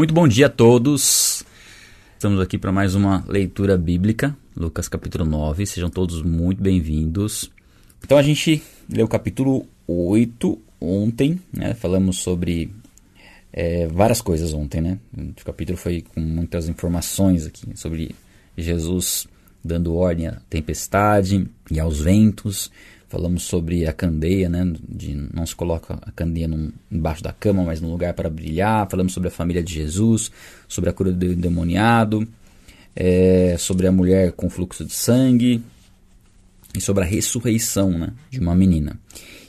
[0.00, 1.44] Muito bom dia a todos.
[2.14, 5.66] Estamos aqui para mais uma leitura bíblica, Lucas capítulo 9.
[5.66, 7.50] Sejam todos muito bem-vindos.
[8.02, 11.74] Então a gente leu o capítulo 8 ontem, né?
[11.74, 12.72] Falamos sobre
[13.52, 14.98] é, várias coisas ontem, né?
[15.14, 18.14] O capítulo foi com muitas informações aqui sobre
[18.56, 19.28] Jesus
[19.62, 22.70] dando ordem à tempestade e aos ventos.
[23.10, 24.72] Falamos sobre a candeia, né?
[24.88, 28.88] De não se coloca a candeia num, embaixo da cama, mas num lugar para brilhar.
[28.88, 30.30] Falamos sobre a família de Jesus,
[30.68, 32.24] sobre a cura do endemoniado,
[32.94, 35.60] é, sobre a mulher com fluxo de sangue
[36.72, 38.12] e sobre a ressurreição, né?
[38.30, 38.96] De uma menina.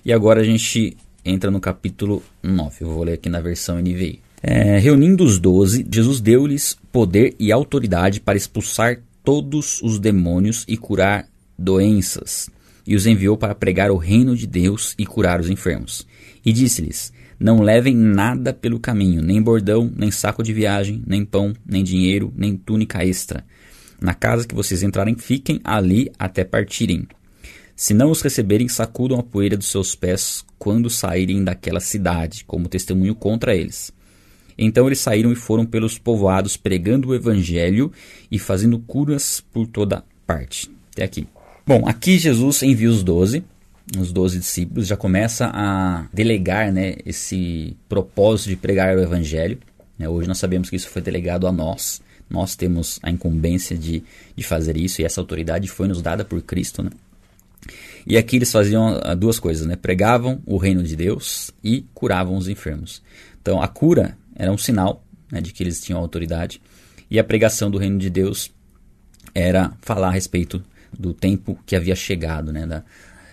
[0.03, 2.78] E agora a gente entra no capítulo 9.
[2.84, 4.20] Eu vou ler aqui na versão NVI.
[4.41, 10.75] É, reunindo os doze, Jesus deu-lhes poder e autoridade para expulsar todos os demônios e
[10.75, 12.50] curar doenças,
[12.91, 16.05] e os enviou para pregar o reino de Deus e curar os enfermos.
[16.45, 21.54] E disse-lhes: Não levem nada pelo caminho, nem bordão, nem saco de viagem, nem pão,
[21.66, 23.45] nem dinheiro, nem túnica extra.
[24.02, 27.08] Na casa que vocês entrarem, fiquem ali até partirem.
[27.78, 32.67] Se não os receberem, sacudam a poeira dos seus pés quando saírem daquela cidade, como
[32.67, 33.94] testemunho contra eles.
[34.58, 37.89] Então eles saíram e foram pelos povoados pregando o evangelho
[38.30, 40.69] e fazendo curas por toda parte.
[40.92, 41.25] Até aqui.
[41.66, 43.44] Bom, aqui Jesus envia os doze,
[43.98, 49.59] os doze discípulos, já começa a delegar né, esse propósito de pregar o evangelho.
[49.98, 52.02] Né, hoje nós sabemos que isso foi delegado a nós.
[52.28, 54.03] Nós temos a incumbência de,
[54.36, 56.81] de fazer isso e essa autoridade foi nos dada por Cristo.
[56.81, 56.90] Né?
[58.08, 59.75] E aqui eles faziam ah, duas coisas, né?
[59.75, 63.03] Pregavam o reino de Deus e curavam os enfermos.
[63.40, 66.62] Então a cura era um sinal né, de que eles tinham autoridade
[67.09, 68.50] e a pregação do reino de Deus
[69.36, 70.64] era falar a respeito
[70.97, 72.66] do tempo que havia chegado, né?
[72.66, 72.84] Da,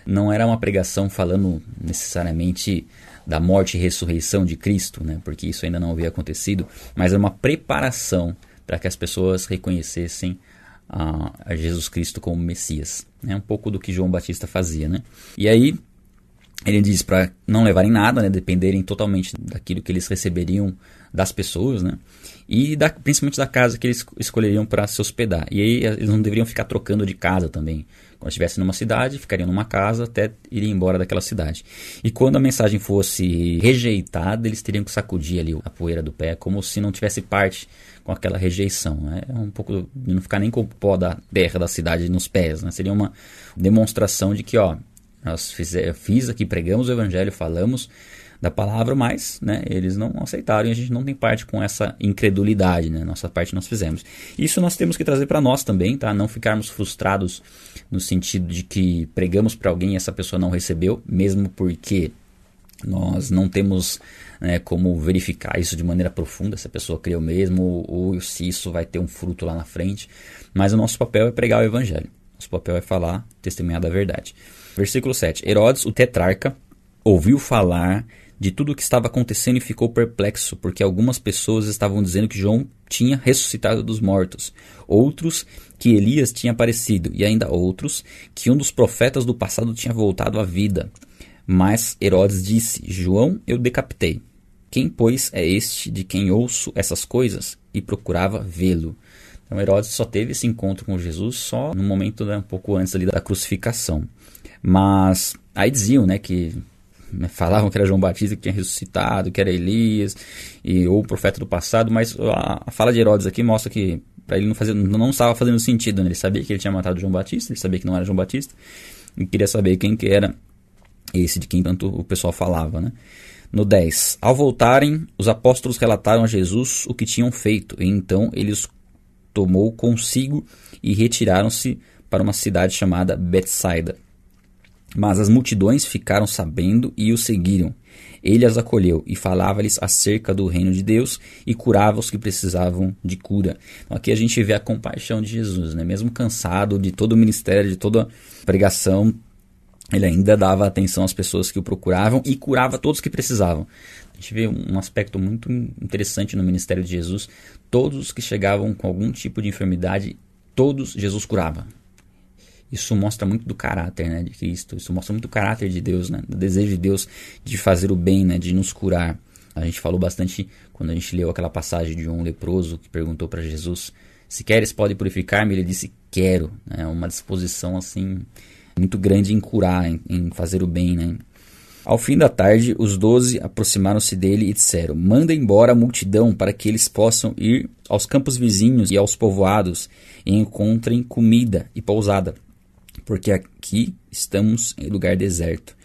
[0.05, 2.87] não era uma pregação falando necessariamente
[3.25, 5.21] da morte e ressurreição de Cristo, né?
[5.23, 10.39] Porque isso ainda não havia acontecido, mas era uma preparação para que as pessoas reconhecessem
[10.89, 13.05] a, a Jesus Cristo como Messias.
[13.21, 13.35] Né?
[13.35, 15.03] um pouco do que João Batista fazia, né?
[15.37, 15.77] E aí
[16.65, 18.29] ele diz para não levarem nada, né?
[18.29, 20.75] Dependerem totalmente daquilo que eles receberiam
[21.13, 21.97] das pessoas, né?
[22.51, 25.45] E da, principalmente da casa que eles escolheriam para se hospedar.
[25.51, 27.85] E aí eles não deveriam ficar trocando de casa também.
[28.17, 31.63] Quando estivessem numa cidade, ficariam numa casa até irem embora daquela cidade.
[32.03, 36.35] E quando a mensagem fosse rejeitada, eles teriam que sacudir ali a poeira do pé,
[36.35, 37.69] como se não tivesse parte
[38.03, 38.95] com aquela rejeição.
[38.95, 39.21] Né?
[39.29, 42.27] É um pouco de não ficar nem com o pó da terra da cidade nos
[42.27, 42.63] pés.
[42.63, 42.71] Né?
[42.71, 43.13] Seria uma
[43.55, 44.75] demonstração de que, ó,
[45.23, 47.89] nós fiz, fiz aqui, pregamos o evangelho, falamos
[48.41, 51.95] da palavra, mas né, eles não aceitaram e a gente não tem parte com essa
[51.99, 53.03] incredulidade, né?
[53.03, 54.03] Nossa parte nós fizemos.
[54.37, 56.13] Isso nós temos que trazer para nós também, tá?
[56.13, 57.43] Não ficarmos frustrados
[57.91, 62.11] no sentido de que pregamos para alguém e essa pessoa não recebeu, mesmo porque
[62.85, 63.99] nós não temos
[64.39, 68.47] né, como verificar isso de maneira profunda, se a pessoa creu mesmo ou, ou se
[68.47, 70.07] isso vai ter um fruto lá na frente.
[70.53, 72.09] Mas o nosso papel é pregar o evangelho.
[72.35, 74.33] Nosso papel é falar, testemunhar da verdade.
[74.77, 75.45] Versículo 7.
[75.45, 76.55] Herodes, o tetrarca,
[77.03, 78.05] ouviu falar
[78.39, 82.37] de tudo o que estava acontecendo e ficou perplexo, porque algumas pessoas estavam dizendo que
[82.37, 84.53] João tinha ressuscitado dos mortos,
[84.87, 85.45] outros
[85.77, 90.39] que Elias tinha aparecido, e ainda outros que um dos profetas do passado tinha voltado
[90.39, 90.91] à vida.
[91.45, 94.21] Mas Herodes disse: João eu decapitei.
[94.71, 97.57] Quem, pois, é este de quem ouço essas coisas?
[97.73, 98.95] E procurava vê-lo.
[99.45, 102.95] Então Herodes só teve esse encontro com Jesus só no momento né, um pouco antes
[102.95, 104.07] ali da crucificação.
[104.61, 106.55] Mas aí diziam né, que
[107.29, 110.15] falavam que era João Batista que tinha ressuscitado, que era Elias,
[110.63, 114.01] e, ou o profeta do passado, mas a, a fala de Herodes aqui mostra que
[114.25, 116.03] para ele não, não estava fazendo sentido.
[116.03, 116.09] Né?
[116.09, 118.53] Ele sabia que ele tinha matado João Batista, ele sabia que não era João Batista,
[119.17, 120.35] e queria saber quem que era
[121.13, 122.79] esse de quem tanto o pessoal falava.
[122.79, 122.91] Né?
[123.51, 124.19] No 10.
[124.21, 128.69] Ao voltarem, os apóstolos relataram a Jesus o que tinham feito, e então ele os
[129.33, 130.45] tomou consigo
[130.81, 133.95] e retiraram-se para uma cidade chamada Betsaida.
[134.95, 137.73] Mas as multidões ficaram sabendo e o seguiram.
[138.23, 142.95] Ele as acolheu e falava-lhes acerca do reino de Deus e curava os que precisavam
[143.03, 143.57] de cura.
[143.85, 145.83] Então aqui a gente vê a compaixão de Jesus, né?
[145.83, 149.13] mesmo cansado de todo o ministério, de toda a pregação,
[149.91, 153.65] ele ainda dava atenção às pessoas que o procuravam e curava todos que precisavam.
[154.13, 157.27] A gente vê um aspecto muito interessante no ministério de Jesus.
[157.71, 160.17] Todos os que chegavam com algum tipo de enfermidade,
[160.53, 161.65] todos Jesus curava.
[162.71, 166.09] Isso mostra muito do caráter né, de Cristo, isso mostra muito do caráter de Deus,
[166.09, 167.07] né, do desejo de Deus
[167.43, 169.17] de fazer o bem, né, de nos curar.
[169.55, 173.27] A gente falou bastante quando a gente leu aquela passagem de um leproso que perguntou
[173.27, 173.91] para Jesus:
[174.27, 175.53] Se queres, pode purificar-me?
[175.53, 176.51] Ele disse: Quero.
[176.69, 178.19] É uma disposição assim
[178.77, 180.95] muito grande em curar, em, em fazer o bem.
[180.95, 181.17] Né?
[181.83, 186.53] Ao fim da tarde, os doze aproximaram-se dele e disseram: Manda embora a multidão para
[186.53, 189.89] que eles possam ir aos campos vizinhos e aos povoados
[190.25, 192.35] e encontrem comida e pousada,
[193.09, 195.75] porque aqui estamos em lugar deserto.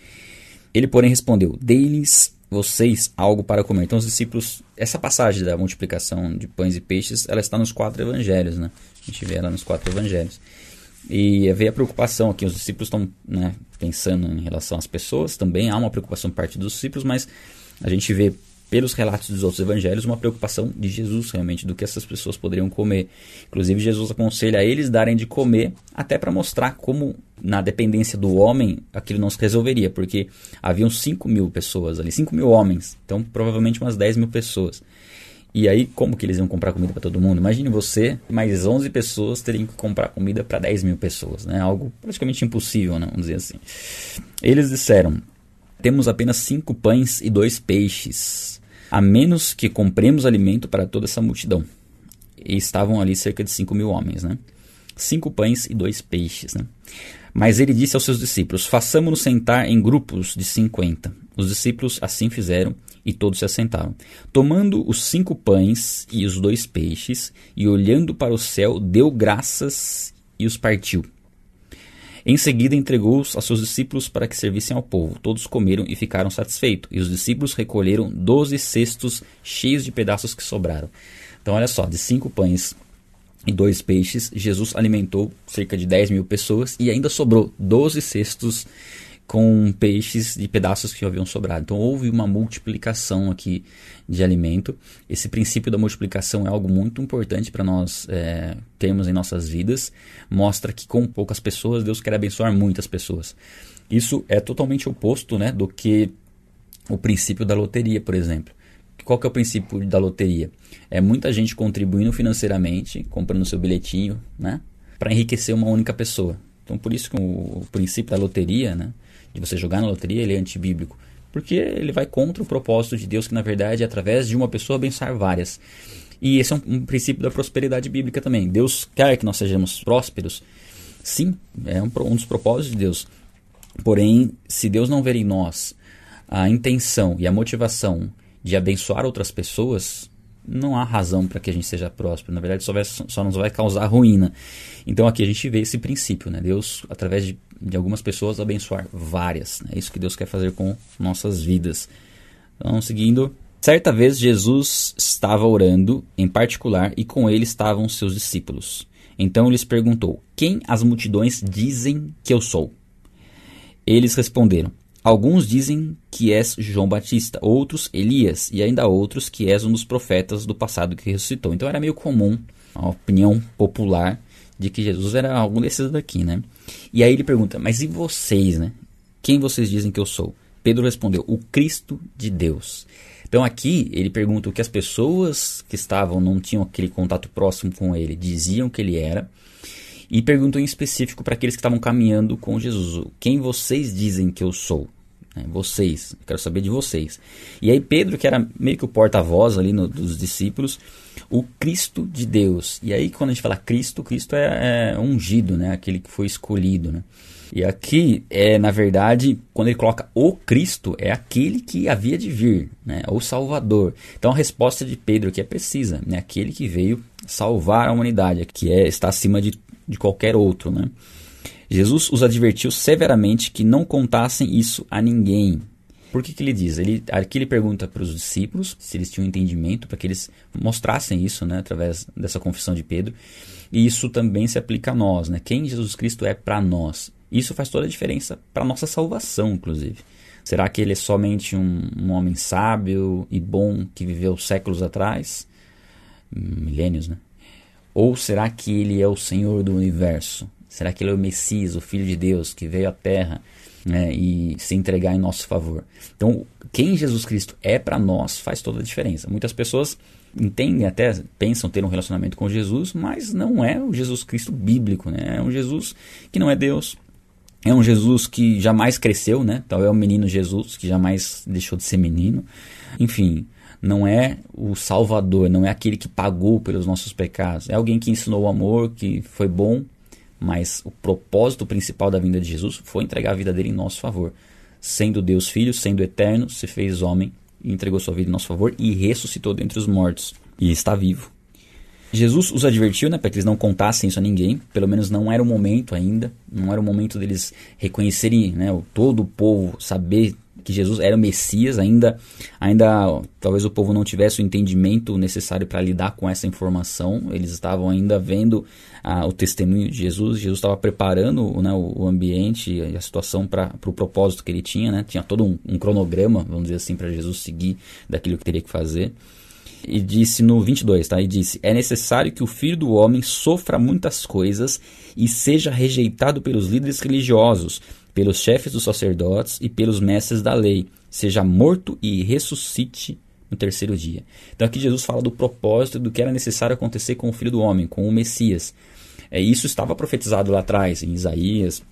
[0.75, 3.85] Ele, porém, respondeu: Dei-lhes vocês algo para comer.
[3.85, 8.03] Então, os discípulos, essa passagem da multiplicação de pães e peixes, ela está nos quatro
[8.03, 8.71] evangelhos, né?
[9.03, 10.39] A gente vê ela nos quatro evangelhos.
[11.09, 15.71] E veio a preocupação aqui, os discípulos estão né, pensando em relação às pessoas, também
[15.71, 17.27] há uma preocupação por parte dos discípulos, mas
[17.83, 18.35] a gente vê
[18.75, 22.69] pelos relatos dos outros evangelhos uma preocupação de Jesus realmente do que essas pessoas poderiam
[22.69, 23.09] comer.
[23.47, 28.35] Inclusive Jesus aconselha a eles darem de comer até para mostrar como na dependência do
[28.35, 30.27] homem aquilo não se resolveria, porque
[30.61, 34.83] haviam 5 mil pessoas ali, 5 mil homens, então provavelmente umas 10 mil pessoas.
[35.55, 37.39] E aí, como que eles iam comprar comida para todo mundo?
[37.39, 41.61] Imagine você, mais 11 pessoas teriam que comprar comida para 10 mil pessoas, né?
[41.61, 43.07] Algo praticamente impossível, né?
[43.07, 43.55] vamos dizer assim.
[44.43, 45.23] Eles disseram:
[45.81, 48.61] Temos apenas cinco pães e dois peixes,
[48.95, 51.65] a menos que compremos alimento para toda essa multidão.
[52.39, 54.39] E estavam ali cerca de 5 mil homens, né?
[54.95, 56.65] Cinco pães e dois peixes, né?
[57.33, 61.13] Mas ele disse aos seus discípulos: Façamos-nos sentar em grupos de cinquenta.
[61.37, 62.73] Os discípulos assim fizeram
[63.05, 63.97] e todos se assentaram.
[64.33, 70.15] Tomando os cinco pães e os dois peixes, e olhando para o céu, deu graças
[70.39, 71.05] e os partiu.
[72.27, 75.19] Em seguida, entregou-os a seus discípulos para que servissem ao povo.
[75.21, 80.43] Todos comeram e ficaram satisfeitos, e os discípulos recolheram doze cestos cheios de pedaços que
[80.43, 80.89] sobraram.
[81.43, 82.75] Então, olha só, de cinco pães
[83.47, 88.67] e dois peixes, Jesus alimentou cerca de 10 mil pessoas e ainda sobrou 12 cestos
[89.27, 91.63] com peixes e pedaços que haviam sobrado.
[91.63, 93.65] Então houve uma multiplicação aqui
[94.09, 94.77] de alimento.
[95.09, 99.93] Esse princípio da multiplicação é algo muito importante para nós é, termos em nossas vidas.
[100.29, 103.35] Mostra que com poucas pessoas Deus quer abençoar muitas pessoas.
[103.91, 106.11] Isso é totalmente oposto né, do que
[106.89, 108.55] o princípio da loteria, por exemplo.
[109.05, 110.51] Qual que é o princípio da loteria?
[110.91, 114.61] É muita gente contribuindo financeiramente, comprando seu bilhetinho, né,
[114.99, 116.39] para enriquecer uma única pessoa.
[116.63, 118.93] Então, por isso que o, o princípio da loteria, né,
[119.35, 120.97] de você jogar na loteria, ele é antibíblico.
[121.33, 124.47] Porque ele vai contra o propósito de Deus, que na verdade é através de uma
[124.47, 125.61] pessoa abençoar várias.
[126.23, 128.49] E esse é um, um princípio da prosperidade bíblica também.
[128.49, 130.43] Deus quer que nós sejamos prósperos.
[131.03, 131.37] Sim,
[131.67, 133.07] é um, um dos propósitos de Deus.
[133.83, 135.75] Porém, se Deus não ver em nós
[136.29, 138.11] a intenção e a motivação
[138.43, 140.09] de abençoar outras pessoas,
[140.47, 142.35] não há razão para que a gente seja próspero.
[142.35, 144.33] Na verdade, só, vai, só nos vai causar ruína.
[144.87, 146.41] Então aqui a gente vê esse princípio, né?
[146.41, 149.61] Deus, através de, de algumas pessoas, abençoar várias.
[149.63, 149.71] Né?
[149.73, 151.89] É isso que Deus quer fazer com nossas vidas.
[152.57, 153.35] Então, seguindo.
[153.61, 158.87] Certa vez Jesus estava orando em particular e com ele estavam seus discípulos.
[159.19, 162.75] Então lhes perguntou: Quem as multidões dizem que eu sou?
[163.87, 164.71] Eles responderam:
[165.03, 169.85] Alguns dizem que és João Batista, outros Elias, e ainda outros que és um dos
[169.85, 171.55] profetas do passado que ressuscitou.
[171.55, 172.39] Então era meio comum
[172.75, 174.21] a opinião popular
[174.59, 176.43] de que Jesus era algum desses daqui, né?
[176.93, 178.73] E aí ele pergunta: Mas e vocês, né?
[179.23, 180.35] Quem vocês dizem que eu sou?
[180.63, 182.87] Pedro respondeu: O Cristo de Deus.
[183.27, 187.73] Então aqui ele pergunta o que as pessoas que estavam, não tinham aquele contato próximo
[187.75, 189.29] com ele, diziam que ele era.
[190.11, 194.45] E perguntou em específico para aqueles que estavam caminhando com Jesus: Quem vocês dizem que
[194.45, 194.89] eu sou?
[195.35, 195.45] Né?
[195.49, 197.19] Vocês, quero saber de vocês.
[197.61, 200.79] E aí Pedro, que era meio que o porta-voz ali no, dos discípulos,
[201.35, 202.79] o Cristo de Deus.
[202.81, 205.73] E aí quando a gente fala Cristo, Cristo é, é ungido, né?
[205.73, 207.03] Aquele que foi escolhido, né?
[207.53, 212.31] E aqui, é na verdade, quando ele coloca o Cristo, é aquele que havia de
[212.31, 213.03] vir, né?
[213.09, 213.95] o Salvador.
[214.17, 216.19] Então a resposta de Pedro aqui é precisa, né?
[216.19, 220.71] aquele que veio salvar a humanidade, que é, está acima de, de qualquer outro.
[220.71, 220.89] Né?
[221.69, 225.61] Jesus os advertiu severamente que não contassem isso a ninguém.
[226.15, 226.79] Por que, que ele diz?
[226.79, 231.25] Ele, aqui ele pergunta para os discípulos se eles tinham entendimento, para que eles mostrassem
[231.25, 233.13] isso né, através dessa confissão de Pedro.
[233.73, 235.29] E isso também se aplica a nós.
[235.29, 235.41] Né?
[235.45, 237.11] Quem Jesus Cristo é para nós?
[237.33, 239.97] Isso faz toda a diferença para a nossa salvação, inclusive.
[240.45, 245.49] Será que ele é somente um, um homem sábio e bom que viveu séculos atrás?
[246.31, 247.17] Milênios, né?
[247.93, 250.49] Ou será que ele é o Senhor do universo?
[250.69, 253.43] Será que ele é o Messias, o Filho de Deus, que veio à Terra
[253.85, 255.85] né, e se entregar em nosso favor?
[256.17, 259.29] Então, quem Jesus Cristo é para nós faz toda a diferença.
[259.31, 259.97] Muitas pessoas
[260.39, 265.11] entendem, até pensam ter um relacionamento com Jesus, mas não é o Jesus Cristo bíblico,
[265.11, 265.37] né?
[265.37, 265.95] É um Jesus
[266.33, 266.97] que não é Deus.
[267.65, 269.63] É um Jesus que jamais cresceu, né?
[269.65, 272.45] Então é o menino Jesus que jamais deixou de ser menino.
[273.01, 273.47] Enfim,
[273.81, 277.69] não é o Salvador, não é aquele que pagou pelos nossos pecados.
[277.71, 279.83] É alguém que ensinou o amor, que foi bom
[280.45, 284.01] mas o propósito principal da vinda de Jesus foi entregar a vida dele em nosso
[284.01, 284.33] favor.
[284.81, 287.33] sendo Deus Filho, sendo eterno, se fez homem
[287.65, 291.33] entregou sua vida em nosso favor e ressuscitou dentre os mortos e está vivo.
[292.13, 295.33] Jesus os advertiu, né, para que eles não contassem isso a ninguém, pelo menos não
[295.33, 300.35] era o momento ainda, não era o momento deles reconhecerem, né, todo o povo saber
[300.65, 302.19] que Jesus era o Messias, ainda,
[302.59, 307.51] ainda talvez o povo não tivesse o entendimento necessário para lidar com essa informação, eles
[307.51, 308.65] estavam ainda vendo
[309.03, 313.71] ah, o testemunho de Jesus, Jesus estava preparando né, o, ambiente e a situação para
[313.75, 316.97] o pro propósito que ele tinha, né, tinha todo um, um cronograma, vamos dizer assim,
[316.97, 317.77] para Jesus seguir
[318.09, 319.13] daquilo que teria que fazer.
[319.87, 321.21] E disse no 22, tá?
[321.21, 324.81] E disse: É necessário que o filho do homem sofra muitas coisas
[325.15, 327.83] e seja rejeitado pelos líderes religiosos,
[328.15, 333.19] pelos chefes dos sacerdotes e pelos mestres da lei, seja morto e ressuscite
[333.51, 334.23] no terceiro dia.
[334.55, 337.61] Então aqui Jesus fala do propósito do que era necessário acontecer com o Filho do
[337.61, 338.73] Homem, com o Messias.
[339.31, 341.83] É, isso estava profetizado lá atrás, em Isaías,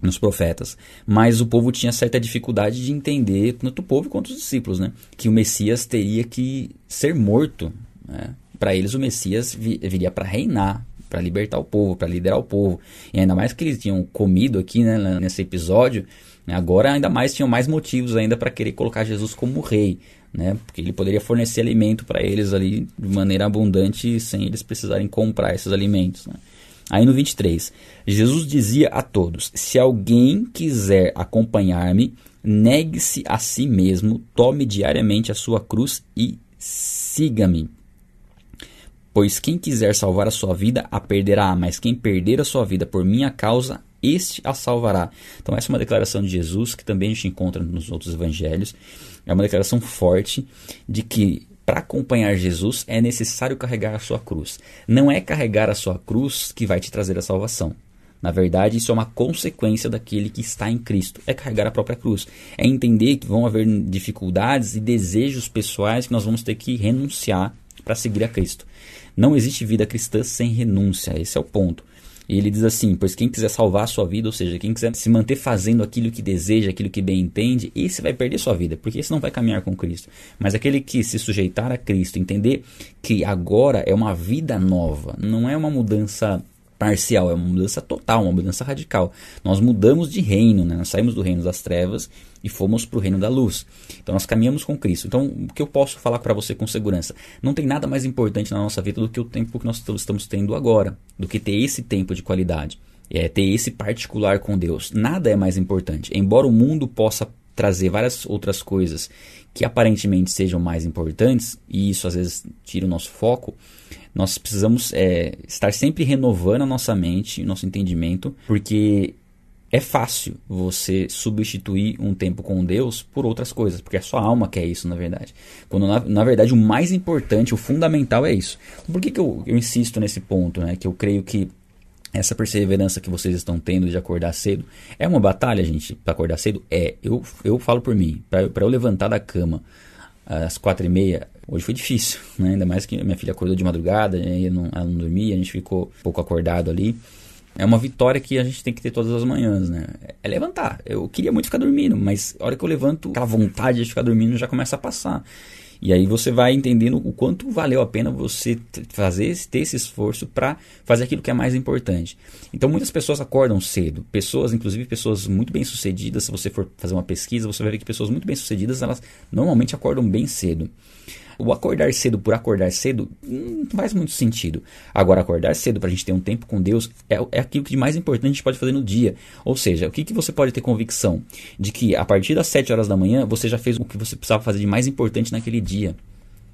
[0.00, 0.76] nos profetas,
[1.06, 4.92] mas o povo tinha certa dificuldade de entender, tanto o povo quanto os discípulos, né,
[5.16, 7.72] que o Messias teria que ser morto.
[8.06, 8.34] Né?
[8.58, 12.80] Para eles, o Messias viria para reinar, para libertar o povo, para liderar o povo.
[13.12, 16.04] E ainda mais que eles tinham comido aqui né, nesse episódio,
[16.44, 20.00] né, agora ainda mais tinham mais motivos ainda para querer colocar Jesus como rei.
[20.36, 25.06] Né, porque ele poderia fornecer alimento para eles ali de maneira abundante sem eles precisarem
[25.06, 26.26] comprar esses alimentos.
[26.26, 26.34] Né.
[26.90, 27.72] Aí no 23,
[28.04, 35.36] Jesus dizia a todos: Se alguém quiser acompanhar-me, negue-se a si mesmo, tome diariamente a
[35.36, 37.70] sua cruz e siga-me.
[39.14, 42.84] Pois quem quiser salvar a sua vida a perderá, mas quem perder a sua vida
[42.84, 45.08] por minha causa, este a salvará.
[45.40, 48.74] Então, essa é uma declaração de Jesus que também a gente encontra nos outros evangelhos.
[49.24, 50.44] É uma declaração forte
[50.88, 54.58] de que para acompanhar Jesus é necessário carregar a sua cruz.
[54.86, 57.72] Não é carregar a sua cruz que vai te trazer a salvação.
[58.20, 61.20] Na verdade, isso é uma consequência daquele que está em Cristo.
[61.24, 62.26] É carregar a própria cruz.
[62.58, 67.54] É entender que vão haver dificuldades e desejos pessoais que nós vamos ter que renunciar
[67.84, 68.66] para seguir a Cristo.
[69.16, 71.84] Não existe vida cristã sem renúncia, esse é o ponto.
[72.28, 74.94] E ele diz assim: Pois quem quiser salvar a sua vida, ou seja, quem quiser
[74.94, 78.76] se manter fazendo aquilo que deseja, aquilo que bem entende, esse vai perder sua vida,
[78.76, 80.08] porque esse não vai caminhar com Cristo.
[80.38, 82.64] Mas aquele que se sujeitar a Cristo, entender
[83.02, 86.42] que agora é uma vida nova, não é uma mudança
[86.84, 89.10] parcial, é uma mudança total, uma mudança radical.
[89.42, 90.76] Nós mudamos de reino, né?
[90.76, 92.10] nós saímos do reino das trevas
[92.42, 93.64] e fomos para o reino da luz.
[94.02, 95.06] Então nós caminhamos com Cristo.
[95.06, 97.14] Então o que eu posso falar para você com segurança?
[97.42, 100.26] Não tem nada mais importante na nossa vida do que o tempo que nós estamos
[100.26, 102.78] tendo agora, do que ter esse tempo de qualidade.
[103.10, 104.90] É ter esse particular com Deus.
[104.92, 106.10] Nada é mais importante.
[106.14, 109.08] Embora o mundo possa trazer várias outras coisas
[109.52, 113.54] que aparentemente sejam mais importantes, e isso às vezes tira o nosso foco,
[114.14, 119.14] nós precisamos é, estar sempre renovando a nossa mente, nosso entendimento, porque
[119.74, 124.20] é fácil você substituir um tempo com Deus por outras coisas, porque é a sua
[124.20, 125.34] alma quer isso, na verdade.
[125.68, 128.56] Quando na, na verdade o mais importante, o fundamental é isso.
[128.90, 130.76] Por que, que eu, eu insisto nesse ponto, né?
[130.76, 131.48] Que eu creio que
[132.14, 134.64] essa perseverança que vocês estão tendo de acordar cedo
[134.98, 136.62] é uma batalha, gente, para acordar cedo?
[136.70, 136.94] É.
[137.02, 139.62] Eu, eu falo por mim, para eu levantar da cama
[140.24, 142.50] às quatro e meia, hoje foi difícil, né?
[142.50, 144.16] Ainda mais que minha filha acordou de madrugada,
[144.50, 146.96] não, ela não dormia, a gente ficou pouco acordado ali.
[147.56, 149.86] É uma vitória que a gente tem que ter todas as manhãs, né?
[150.22, 150.80] É levantar.
[150.84, 154.02] Eu queria muito ficar dormindo, mas a hora que eu levanto, aquela vontade de ficar
[154.02, 155.22] dormindo já começa a passar.
[155.80, 160.26] E aí você vai entendendo o quanto valeu a pena você fazer ter esse esforço
[160.26, 162.16] para fazer aquilo que é mais importante.
[162.52, 166.24] Então muitas pessoas acordam cedo, pessoas, inclusive pessoas muito bem sucedidas.
[166.24, 169.02] Se você for fazer uma pesquisa, você vai ver que pessoas muito bem sucedidas elas
[169.30, 170.70] normalmente acordam bem cedo.
[171.38, 174.62] O acordar cedo por acordar cedo não faz muito sentido.
[174.92, 177.70] Agora, acordar cedo para a gente ter um tempo com Deus é, é aquilo que
[177.70, 179.14] de mais importante a gente pode fazer no dia.
[179.44, 181.22] Ou seja, o que, que você pode ter convicção?
[181.58, 184.16] De que a partir das 7 horas da manhã você já fez o que você
[184.16, 185.94] precisava fazer de mais importante naquele dia.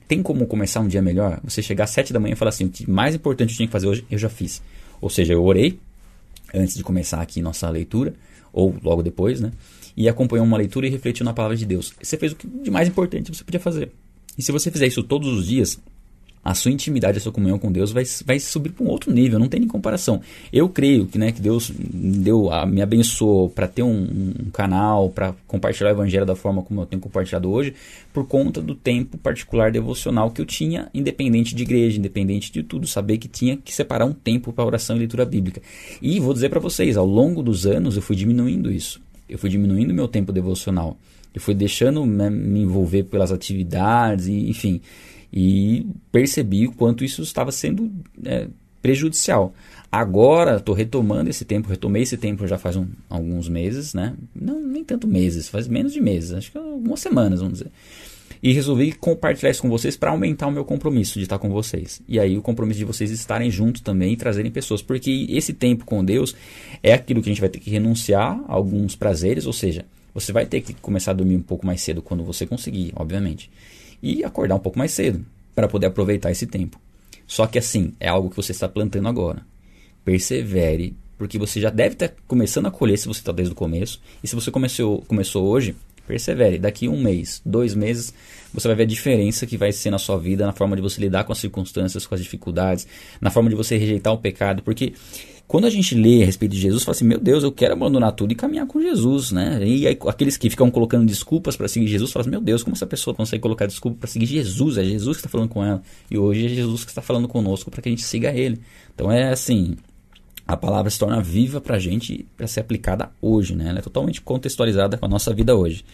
[0.09, 1.39] Tem como começar um dia melhor?
[1.45, 3.67] Você chegar às 7 da manhã e falar assim: o que mais importante eu tinha
[3.69, 4.61] que fazer hoje, eu já fiz.
[5.01, 5.79] Ou seja, eu orei
[6.55, 8.13] antes de começar aqui nossa leitura,
[8.53, 9.53] ou logo depois, né?
[9.97, 11.93] E acompanhou uma leitura e refletiu na palavra de Deus.
[12.03, 13.93] Você fez o que de mais importante você podia fazer.
[14.37, 15.79] E se você fizer isso todos os dias,
[16.43, 19.39] a sua intimidade, a sua comunhão com Deus vai, vai subir para um outro nível,
[19.39, 20.23] não tem nem comparação.
[20.51, 25.35] Eu creio que, né, que Deus deu, me abençoou para ter um, um canal, para
[25.47, 27.75] compartilhar o evangelho da forma como eu tenho compartilhado hoje,
[28.13, 32.87] por conta do tempo particular devocional que eu tinha, independente de igreja, independente de tudo,
[32.87, 35.61] saber que tinha que separar um tempo para oração e leitura bíblica.
[36.01, 39.01] E vou dizer para vocês, ao longo dos anos eu fui diminuindo isso.
[39.29, 40.97] Eu fui diminuindo meu tempo devocional.
[41.35, 44.81] Eu fui deixando né, me envolver pelas atividades, e, enfim,
[45.33, 47.91] e percebi o quanto isso estava sendo
[48.25, 48.49] é,
[48.83, 49.55] prejudicial.
[49.91, 54.15] Agora estou retomando esse tempo, retomei esse tempo já faz um, alguns meses, né?
[54.35, 57.71] Não, nem tanto meses, faz menos de meses, acho que algumas semanas, vamos dizer.
[58.43, 62.01] E resolvi compartilhar isso com vocês para aumentar o meu compromisso de estar com vocês.
[62.09, 64.81] E aí o compromisso de vocês estarem juntos também e trazerem pessoas.
[64.81, 66.35] Porque esse tempo com Deus
[66.83, 70.33] é aquilo que a gente vai ter que renunciar a alguns prazeres, ou seja, você
[70.33, 73.51] vai ter que começar a dormir um pouco mais cedo quando você conseguir, obviamente.
[74.03, 75.25] E acordar um pouco mais cedo
[75.55, 76.81] para poder aproveitar esse tempo.
[77.27, 79.45] Só que assim, é algo que você está plantando agora.
[80.05, 84.01] Persevere, porque você já deve estar começando a colher se você está desde o começo.
[84.23, 85.77] E se você começou, começou hoje,
[86.11, 86.59] Persevere.
[86.59, 88.13] Daqui um mês, dois meses,
[88.53, 91.01] você vai ver a diferença que vai ser na sua vida, na forma de você
[91.01, 92.85] lidar com as circunstâncias, com as dificuldades,
[93.21, 94.61] na forma de você rejeitar o pecado.
[94.61, 94.93] Porque
[95.47, 98.11] quando a gente lê a respeito de Jesus, fala assim: meu Deus, eu quero abandonar
[98.11, 99.65] tudo e caminhar com Jesus, né?
[99.65, 102.75] E aí, aqueles que ficam colocando desculpas para seguir Jesus, falam assim: meu Deus, como
[102.75, 104.79] essa pessoa consegue colocar desculpa para seguir Jesus?
[104.79, 105.81] É Jesus que está falando com ela.
[106.11, 108.61] E hoje é Jesus que está falando conosco para que a gente siga Ele.
[108.93, 109.77] Então é assim:
[110.53, 113.69] a palavra se torna viva para a gente para ser aplicada hoje, né?
[113.69, 115.85] Ela é totalmente contextualizada com a nossa vida hoje.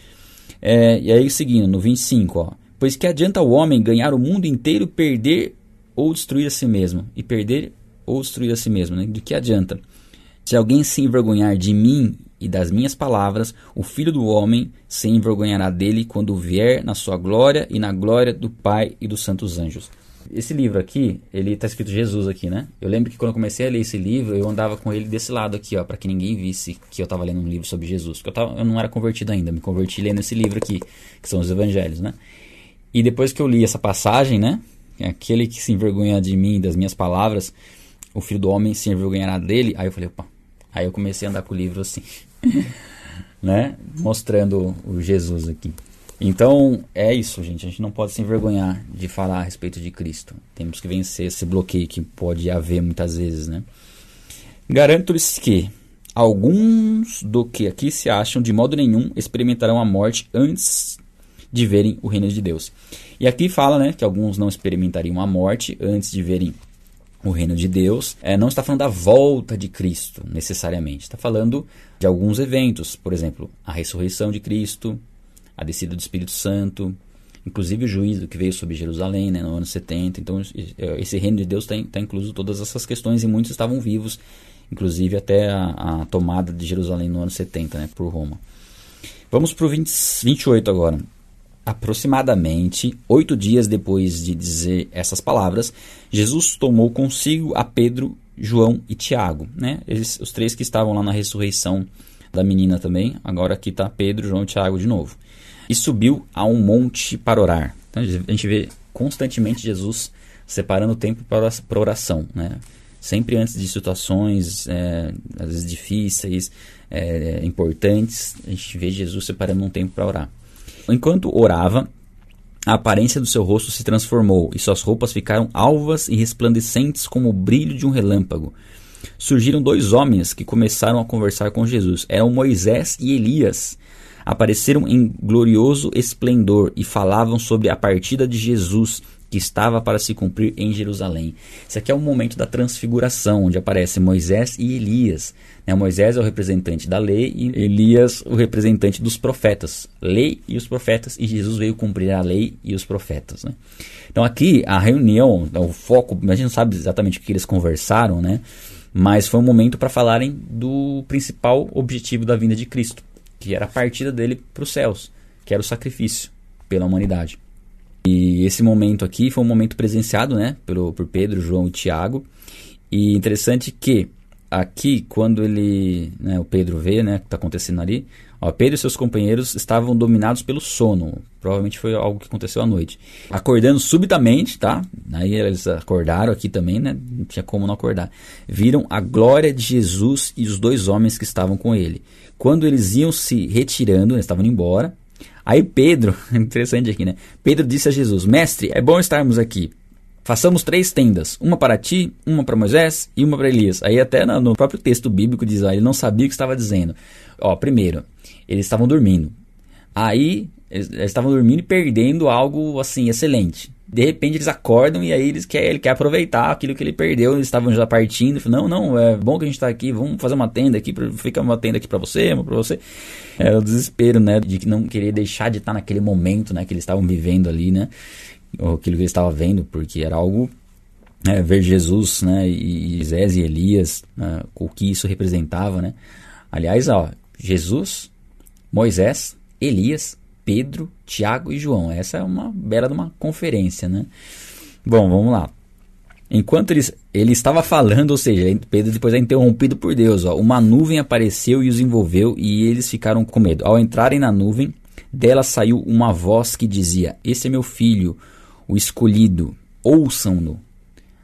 [0.61, 2.51] É, e aí, seguindo, no 25, ó.
[2.79, 5.55] Pois que adianta o homem ganhar o mundo inteiro, perder
[5.95, 7.07] ou destruir a si mesmo?
[7.15, 7.73] E perder
[8.05, 9.05] ou destruir a si mesmo, né?
[9.05, 9.79] De que adianta?
[10.43, 15.07] Se alguém se envergonhar de mim e das minhas palavras, o filho do homem se
[15.07, 19.59] envergonhará dele quando vier na sua glória e na glória do Pai e dos santos
[19.59, 19.89] anjos.
[20.33, 22.67] Esse livro aqui, ele está escrito Jesus aqui, né?
[22.81, 25.31] Eu lembro que quando eu comecei a ler esse livro, eu andava com ele desse
[25.31, 28.17] lado aqui, ó, para que ninguém visse que eu estava lendo um livro sobre Jesus,
[28.17, 30.79] porque eu, tava, eu não era convertido ainda, me converti lendo esse livro aqui,
[31.21, 32.13] que são os evangelhos, né?
[32.93, 34.59] E depois que eu li essa passagem, né?
[34.99, 37.53] Aquele que se envergonha de mim, das minhas palavras,
[38.13, 39.75] o filho do homem se envergonhará dele.
[39.77, 40.25] Aí eu falei, opa.
[40.73, 42.01] Aí eu comecei a andar com o livro assim,
[43.41, 43.75] né?
[43.99, 45.71] Mostrando o Jesus aqui.
[46.19, 47.65] Então, é isso, gente.
[47.65, 50.35] A gente não pode se envergonhar de falar a respeito de Cristo.
[50.55, 53.63] Temos que vencer esse bloqueio que pode haver muitas vezes, né?
[54.67, 55.69] Garanto-lhes que
[56.13, 60.97] alguns do que aqui se acham, de modo nenhum, experimentarão a morte antes
[61.53, 62.71] de verem o reino de Deus.
[63.19, 66.53] E aqui fala, né, que alguns não experimentariam a morte antes de verem
[67.23, 68.17] o reino de Deus.
[68.21, 71.03] É, não está falando da volta de Cristo, necessariamente.
[71.03, 71.65] Está falando
[71.99, 74.99] de alguns eventos, por exemplo, a ressurreição de Cristo,
[75.57, 76.95] a descida do Espírito Santo,
[77.45, 80.21] inclusive o juízo que veio sobre Jerusalém né, no ano 70.
[80.21, 80.41] Então,
[80.97, 84.19] esse reino de Deus está tá incluso todas essas questões e muitos estavam vivos,
[84.71, 85.69] inclusive até a,
[86.01, 88.39] a tomada de Jerusalém no ano 70 né, por Roma.
[89.31, 90.99] Vamos para o 28 agora.
[91.65, 95.73] Aproximadamente oito dias depois de dizer essas palavras,
[96.09, 99.81] Jesus tomou consigo a Pedro, João e Tiago, né?
[99.85, 101.85] Eles, os três que estavam lá na ressurreição
[102.31, 103.17] da menina também.
[103.21, 105.17] Agora aqui está Pedro, João e Tiago de novo
[105.69, 107.75] e subiu a um monte para orar.
[107.89, 110.11] Então, a gente vê constantemente Jesus
[110.45, 111.49] separando o tempo para,
[111.79, 112.57] oração, né?
[112.99, 116.51] Sempre antes de situações, é, às vezes difíceis,
[116.89, 120.29] é, importantes, a gente vê Jesus separando um tempo para orar.
[120.89, 121.87] Enquanto orava,
[122.65, 127.29] a aparência do seu rosto se transformou e suas roupas ficaram alvas e resplandecentes como
[127.29, 128.53] o brilho de um relâmpago.
[129.17, 132.05] Surgiram dois homens que começaram a conversar com Jesus.
[132.09, 133.77] Eram Moisés e Elias
[134.27, 140.13] apareceram em glorioso esplendor e falavam sobre a partida de Jesus que estava para se
[140.13, 141.33] cumprir em Jerusalém.
[141.67, 145.33] Esse aqui é o momento da transfiguração, onde aparecem Moisés e Elias.
[145.65, 145.73] Né?
[145.75, 149.87] Moisés é o representante da lei e Elias o representante dos profetas.
[150.01, 153.45] Lei e os profetas, e Jesus veio cumprir a lei e os profetas.
[153.45, 153.53] Né?
[154.09, 158.21] Então aqui a reunião, o foco, a gente não sabe exatamente o que eles conversaram,
[158.21, 158.41] né?
[158.93, 163.07] mas foi um momento para falarem do principal objetivo da vinda de Cristo
[163.39, 165.11] que era a partida dele para os céus,
[165.45, 166.31] que era o sacrifício
[166.67, 167.39] pela humanidade.
[168.05, 172.25] E esse momento aqui foi um momento presenciado né, pelo, por Pedro, João e Tiago.
[172.91, 174.09] E interessante que
[174.49, 178.07] aqui, quando ele, né, o Pedro vê né, o que está acontecendo ali,
[178.41, 181.21] ó, Pedro e seus companheiros estavam dominados pelo sono.
[181.39, 182.99] Provavelmente foi algo que aconteceu à noite.
[183.29, 184.81] Acordando subitamente, tá?
[185.13, 186.95] Aí eles acordaram aqui também, né?
[187.11, 188.11] Não tinha como não acordar.
[188.47, 192.01] Viram a glória de Jesus e os dois homens que estavam com ele.
[192.37, 194.95] Quando eles iam se retirando, eles estavam indo embora.
[195.45, 197.15] Aí Pedro, interessante aqui, né?
[197.43, 199.71] Pedro disse a Jesus: Mestre, é bom estarmos aqui.
[200.27, 203.81] Façamos três tendas, uma para ti, uma para Moisés e uma para Elias.
[203.81, 206.93] Aí até no próprio texto bíblico diz, ó, ele não sabia o que estava dizendo.
[207.39, 208.03] Ó, primeiro,
[208.47, 209.31] eles estavam dormindo.
[209.93, 215.29] Aí eles, estavam dormindo e perdendo algo assim excelente de repente eles acordam e aí
[215.29, 218.99] eles quer, ele quer aproveitar aquilo que ele perdeu, eles estavam já partindo, não, não,
[218.99, 221.77] é bom que a gente está aqui, vamos fazer uma tenda aqui, fica uma tenda
[221.77, 222.79] aqui para você, para você.
[223.39, 226.81] É o desespero, né, de não querer deixar de estar naquele momento, né, que eles
[226.81, 227.87] estavam vivendo ali, né,
[228.59, 230.49] ou aquilo que eles estavam vendo, porque era algo
[231.25, 235.93] é, ver Jesus, né, e Moisés e Elias, né, o que isso representava, né?
[236.51, 238.11] Aliás, ó, Jesus,
[238.77, 241.91] Moisés, Elias, Pedro, Tiago e João.
[241.91, 244.05] Essa é uma bela de uma conferência, né?
[244.85, 245.49] Bom, vamos lá.
[246.29, 250.25] Enquanto ele, ele estava falando, ou seja, Pedro depois é interrompido por Deus.
[250.25, 253.65] Ó, uma nuvem apareceu e os envolveu e eles ficaram com medo.
[253.65, 254.71] Ao entrarem na nuvem,
[255.11, 258.15] dela saiu uma voz que dizia: Esse é meu filho,
[258.67, 260.59] o escolhido, ouçam-no.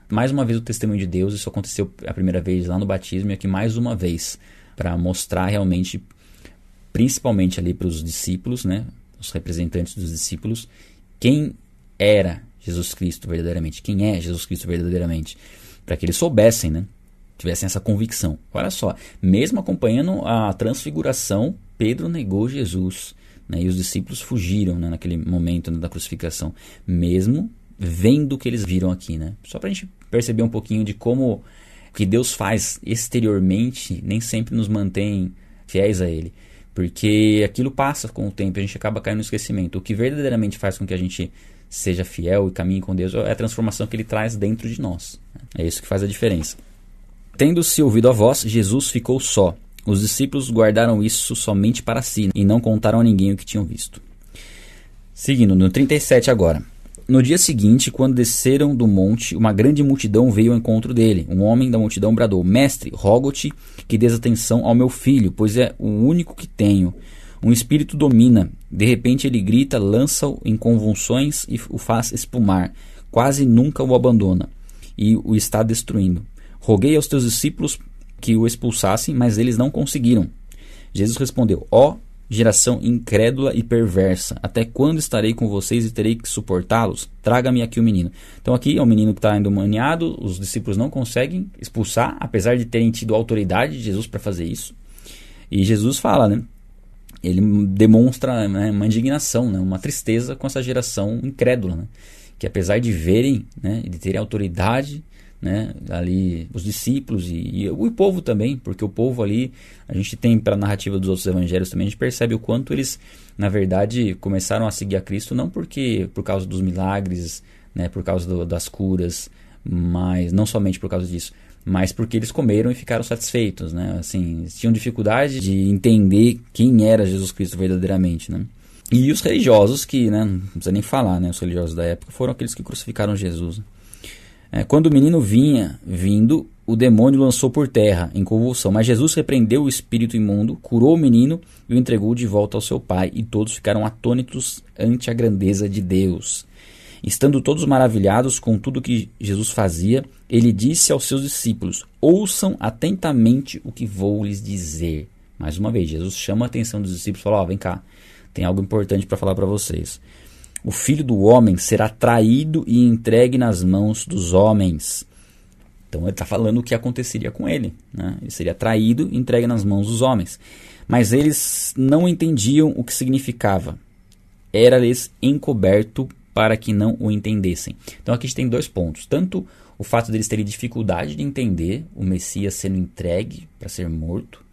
[0.10, 3.30] Mais uma vez o testemunho de Deus, isso aconteceu a primeira vez lá no batismo
[3.30, 4.40] e aqui mais uma vez
[4.76, 6.02] para mostrar realmente,
[6.94, 8.86] principalmente ali para os discípulos, né,
[9.20, 10.70] os representantes dos discípulos,
[11.20, 11.56] quem
[11.98, 15.36] era Jesus Cristo verdadeiramente, quem é Jesus Cristo verdadeiramente,
[15.86, 16.86] para que eles soubessem, né,
[17.38, 18.38] tivessem essa convicção.
[18.54, 23.16] Olha só, mesmo acompanhando a transfiguração, Pedro negou Jesus.
[23.50, 26.56] Né, e os discípulos fugiram né, naquele momento né, da crucificação,
[26.88, 29.18] mesmo vendo o que eles viram aqui.
[29.18, 29.34] Né?
[29.44, 31.44] Só para a gente perceber um pouquinho de como o
[31.94, 35.34] que Deus faz exteriormente nem sempre nos mantém
[35.68, 36.32] fiéis a Ele.
[36.74, 39.78] Porque aquilo passa com o tempo, a gente acaba caindo no esquecimento.
[39.78, 41.32] O que verdadeiramente faz com que a gente
[41.70, 45.20] seja fiel e caminhe com Deus é a transformação que Ele traz dentro de nós.
[45.58, 46.58] É isso que faz a diferença.
[47.38, 49.56] Tendo-se ouvido a voz, Jesus ficou só.
[49.86, 53.66] Os discípulos guardaram isso somente para si e não contaram a ninguém o que tinham
[53.66, 54.02] visto.
[55.14, 56.64] Seguindo, no 37 agora.
[57.08, 61.28] No dia seguinte, quando desceram do monte, uma grande multidão veio ao encontro dele.
[61.30, 63.52] Um homem da multidão bradou: Mestre, rogo-te
[63.88, 66.94] que des atenção ao meu filho, pois é o único que tenho.
[67.44, 68.50] Um espírito domina.
[68.72, 72.74] De repente ele grita, lança-o em convulsões e o faz espumar.
[73.12, 74.50] Quase nunca o abandona
[74.98, 76.26] e o está destruindo.
[76.60, 77.78] Roguei aos teus discípulos
[78.22, 80.30] que o expulsassem, mas eles não conseguiram.
[80.94, 81.98] Jesus respondeu: Ó oh,
[82.34, 87.10] geração incrédula e perversa, até quando estarei com vocês e terei que suportá-los?
[87.22, 88.12] Traga-me aqui o menino.
[88.42, 92.66] Então, aqui é o menino que está endemoniado, os discípulos não conseguem expulsar, apesar de
[92.66, 94.76] terem tido autoridade de Jesus para fazer isso.
[95.52, 96.44] E Jesus fala, né?
[97.22, 101.88] Ele demonstra né, uma indignação, né, uma tristeza com essa geração incrédula, né,
[102.38, 105.02] que apesar de verem, né, de terem autoridade
[105.44, 109.52] né, ali os discípulos e, e, o povo também, porque o povo ali,
[109.88, 112.72] a gente tem para a narrativa dos outros evangelhos também, a gente percebe o quanto
[112.72, 112.98] eles,
[113.38, 117.44] na verdade, começaram a seguir a Cristo não porque por causa dos milagres,
[117.76, 119.30] né, por causa do, das curas,
[119.62, 121.34] mas não somente por causa disso,
[121.66, 123.98] mas porque eles comeram e ficaram satisfeitos, né?
[124.00, 128.46] Assim, tinham dificuldade de entender quem era Jesus Cristo verdadeiramente, né?
[128.92, 132.34] E os religiosos que, né, não precisa nem falar, né, os religiosos da época foram
[132.34, 133.62] aqueles que crucificaram Jesus.
[134.56, 138.72] É, quando o menino vinha, vindo, o demônio lançou por terra, em convulsão.
[138.72, 142.62] Mas Jesus repreendeu o espírito imundo, curou o menino e o entregou de volta ao
[142.62, 146.46] seu pai, e todos ficaram atônitos ante a grandeza de Deus.
[147.04, 153.60] Estando todos maravilhados com tudo que Jesus fazia, ele disse aos seus discípulos: Ouçam atentamente
[153.64, 155.10] o que vou lhes dizer.
[155.36, 157.82] Mais uma vez, Jesus chama a atenção dos discípulos e fala: oh, Vem cá,
[158.32, 160.00] tem algo importante para falar para vocês
[160.64, 165.06] o filho do homem será traído e entregue nas mãos dos homens.
[165.90, 167.74] Então ele está falando o que aconteceria com ele.
[167.94, 168.18] Né?
[168.22, 170.40] Ele seria traído e entregue nas mãos dos homens.
[170.88, 173.78] Mas eles não entendiam o que significava.
[174.52, 177.76] Era-lhes encoberto para que não o entendessem.
[178.02, 179.06] Então aqui a gente tem dois pontos.
[179.06, 179.46] Tanto
[179.78, 184.44] o fato deles terem dificuldade de entender o Messias sendo entregue para ser morto,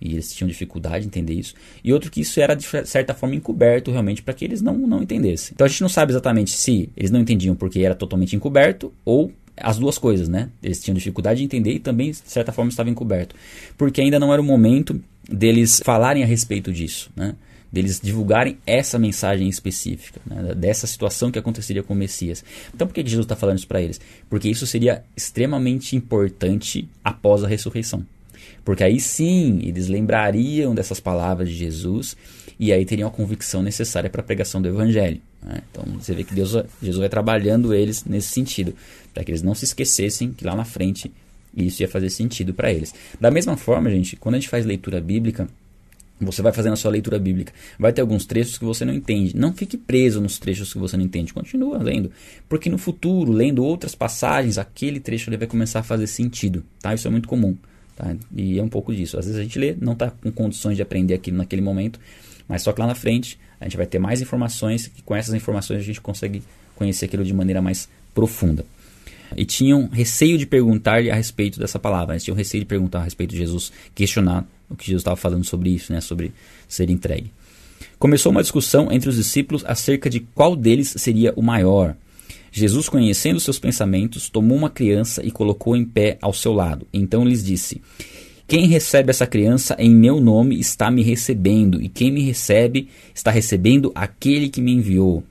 [0.00, 3.34] e eles tinham dificuldade de entender isso, e outro que isso era de certa forma
[3.34, 5.52] encoberto realmente para que eles não, não entendessem.
[5.54, 9.32] Então a gente não sabe exatamente se eles não entendiam porque era totalmente encoberto ou
[9.60, 10.48] as duas coisas, né?
[10.62, 13.34] Eles tinham dificuldade de entender e também, de certa forma, estava encoberto.
[13.76, 17.34] Porque ainda não era o momento deles falarem a respeito disso, né?
[17.70, 20.54] Deles divulgarem essa mensagem específica, né?
[20.54, 22.42] dessa situação que aconteceria com o Messias.
[22.74, 24.00] Então, por que Jesus está falando isso para eles?
[24.30, 28.06] Porque isso seria extremamente importante após a ressurreição.
[28.68, 32.14] Porque aí sim eles lembrariam dessas palavras de Jesus
[32.60, 35.22] e aí teriam a convicção necessária para a pregação do Evangelho.
[35.42, 35.62] Né?
[35.70, 36.50] Então você vê que Deus,
[36.82, 38.74] Jesus vai trabalhando eles nesse sentido,
[39.14, 41.10] para que eles não se esquecessem que lá na frente
[41.56, 42.94] isso ia fazer sentido para eles.
[43.18, 45.48] Da mesma forma, gente, quando a gente faz leitura bíblica,
[46.20, 47.54] você vai fazendo a sua leitura bíblica.
[47.78, 49.34] Vai ter alguns trechos que você não entende.
[49.34, 51.32] Não fique preso nos trechos que você não entende.
[51.32, 52.12] Continua lendo.
[52.46, 56.62] Porque no futuro, lendo outras passagens, aquele trecho ele vai começar a fazer sentido.
[56.82, 56.92] Tá?
[56.92, 57.56] Isso é muito comum.
[57.98, 58.14] Tá?
[58.36, 59.18] E é um pouco disso.
[59.18, 61.98] Às vezes a gente lê, não está com condições de aprender aquilo naquele momento,
[62.46, 65.34] mas só que lá na frente a gente vai ter mais informações e com essas
[65.34, 66.40] informações a gente consegue
[66.76, 68.64] conhecer aquilo de maneira mais profunda.
[69.36, 73.02] E tinham receio de perguntar-lhe a respeito dessa palavra, eles tinham receio de perguntar a
[73.02, 76.32] respeito de Jesus, questionar o que Jesus estava falando sobre isso, né, sobre
[76.68, 77.32] ser entregue.
[77.98, 81.96] Começou uma discussão entre os discípulos acerca de qual deles seria o maior.
[82.50, 86.86] Jesus, conhecendo seus pensamentos, tomou uma criança e colocou em pé ao seu lado.
[86.92, 87.80] Então lhes disse:
[88.46, 93.30] Quem recebe essa criança em meu nome está me recebendo, e quem me recebe está
[93.30, 95.22] recebendo aquele que me enviou.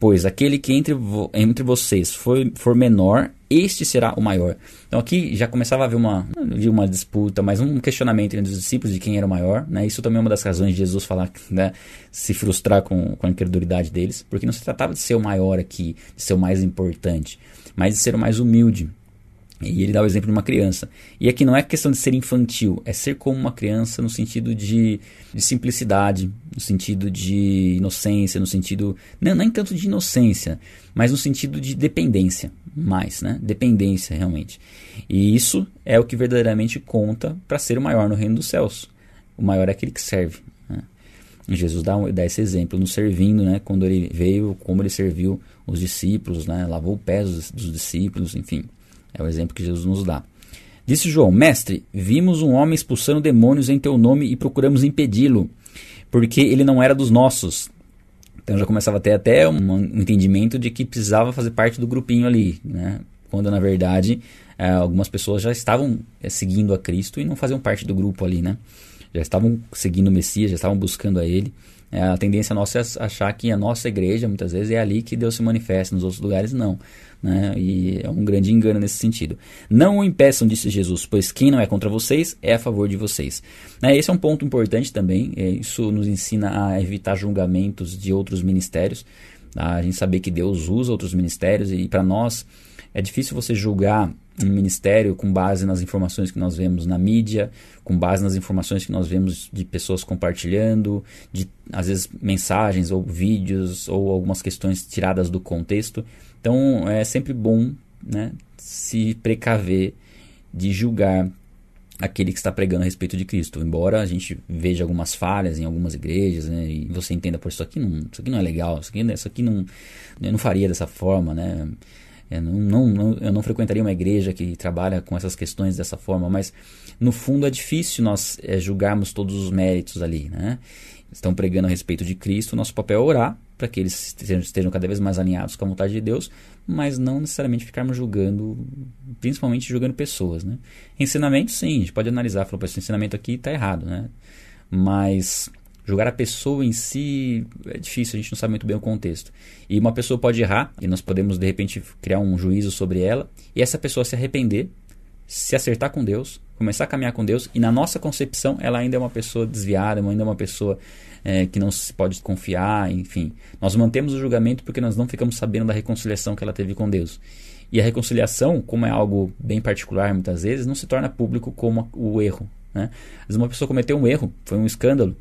[0.00, 4.56] Pois aquele que entre, vo entre vocês for, for menor, este será o maior.
[4.86, 6.28] Então aqui já começava a haver uma,
[6.70, 9.66] uma disputa, mas um questionamento entre os discípulos de quem era o maior.
[9.68, 9.86] Né?
[9.86, 11.72] Isso também é uma das razões de Jesus falar, né,
[12.12, 15.58] se frustrar com, com a incredulidade deles, porque não se tratava de ser o maior
[15.58, 17.38] aqui, de ser o mais importante,
[17.74, 18.88] mas de ser o mais humilde.
[19.60, 20.88] E ele dá o exemplo de uma criança.
[21.20, 24.54] E aqui não é questão de ser infantil, é ser como uma criança no sentido
[24.54, 25.00] de,
[25.34, 28.96] de simplicidade, no sentido de inocência, no sentido.
[29.20, 30.60] Não, nem tanto de inocência,
[30.94, 32.52] mas no sentido de dependência.
[32.76, 33.40] Mais, né?
[33.42, 34.60] Dependência, realmente.
[35.08, 38.88] E isso é o que verdadeiramente conta para ser o maior no reino dos céus.
[39.36, 40.38] O maior é aquele que serve.
[40.68, 40.82] Né?
[41.48, 43.60] Jesus dá, dá esse exemplo no servindo, né?
[43.64, 46.68] Quando ele veio, como ele serviu os discípulos, né?
[46.68, 48.64] Lavou o pé dos, dos discípulos, enfim.
[49.14, 50.22] É o exemplo que Jesus nos dá.
[50.86, 55.50] Disse João: Mestre, vimos um homem expulsando demônios em teu nome e procuramos impedi-lo,
[56.10, 57.68] porque ele não era dos nossos.
[58.42, 62.26] Então já começava a ter até um, entendimento de que precisava fazer parte do grupinho
[62.26, 63.00] ali, né?
[63.30, 64.20] quando na verdade
[64.56, 68.24] é, algumas pessoas já estavam é, seguindo a Cristo e não faziam parte do grupo
[68.24, 68.56] ali, né?
[69.14, 71.52] Já estavam seguindo o Messias, já estavam buscando a Ele.
[71.90, 75.16] É, a tendência nossa é achar que a nossa igreja, muitas vezes, é ali que
[75.16, 76.78] Deus se manifesta, nos outros lugares não.
[77.22, 77.52] Né?
[77.56, 79.36] E é um grande engano nesse sentido.
[79.68, 82.96] Não o impeçam, disse Jesus, pois quem não é contra vocês é a favor de
[82.96, 83.42] vocês.
[83.82, 83.96] Né?
[83.96, 85.32] Esse é um ponto importante também.
[85.36, 89.04] É, isso nos ensina a evitar julgamentos de outros ministérios.
[89.52, 89.74] Tá?
[89.74, 92.46] A gente saber que Deus usa outros ministérios e para nós
[92.94, 97.50] é difícil você julgar um ministério com base nas informações que nós vemos na mídia,
[97.82, 101.02] com base nas informações que nós vemos de pessoas compartilhando,
[101.32, 106.04] de às vezes mensagens ou vídeos ou algumas questões tiradas do contexto.
[106.40, 107.72] Então é sempre bom
[108.02, 109.94] né, se precaver
[110.52, 111.30] de julgar
[111.98, 113.60] aquele que está pregando a respeito de Cristo.
[113.60, 117.62] Embora a gente veja algumas falhas em algumas igrejas, né, e você entenda, por isso
[117.62, 119.66] aqui não, isso aqui não é legal, isso aqui, isso aqui não,
[120.20, 121.68] eu não faria dessa forma, né?
[122.30, 126.28] Eu não, não, eu não frequentaria uma igreja que trabalha com essas questões dessa forma,
[126.28, 126.52] mas
[127.00, 130.58] no fundo é difícil nós é, julgarmos todos os méritos ali, né?
[131.10, 134.86] Estão pregando a respeito de Cristo, nosso papel é orar para que eles estejam, cada
[134.86, 136.30] vez mais alinhados com a vontade de Deus,
[136.66, 138.66] mas não necessariamente ficarmos julgando,
[139.20, 140.58] principalmente julgando pessoas, né?
[140.98, 144.08] Ensinamento, sim, a gente pode analisar, falar, esse ensinamento aqui está errado, né?
[144.70, 145.50] Mas
[145.88, 149.32] Julgar a pessoa em si é difícil, a gente não sabe muito bem o contexto.
[149.70, 153.30] E uma pessoa pode errar e nós podemos de repente criar um juízo sobre ela
[153.56, 154.68] e essa pessoa se arrepender,
[155.26, 158.96] se acertar com Deus, começar a caminhar com Deus e na nossa concepção ela ainda
[158.96, 160.78] é uma pessoa desviada, ainda é uma pessoa
[161.24, 163.32] é, que não se pode confiar, enfim.
[163.60, 166.88] Nós mantemos o julgamento porque nós não ficamos sabendo da reconciliação que ela teve com
[166.88, 167.20] Deus.
[167.70, 171.88] E a reconciliação, como é algo bem particular muitas vezes, não se torna público como
[171.92, 172.48] o erro.
[172.72, 172.90] Né?
[173.26, 175.14] Vezes uma pessoa cometeu um erro, foi um escândalo,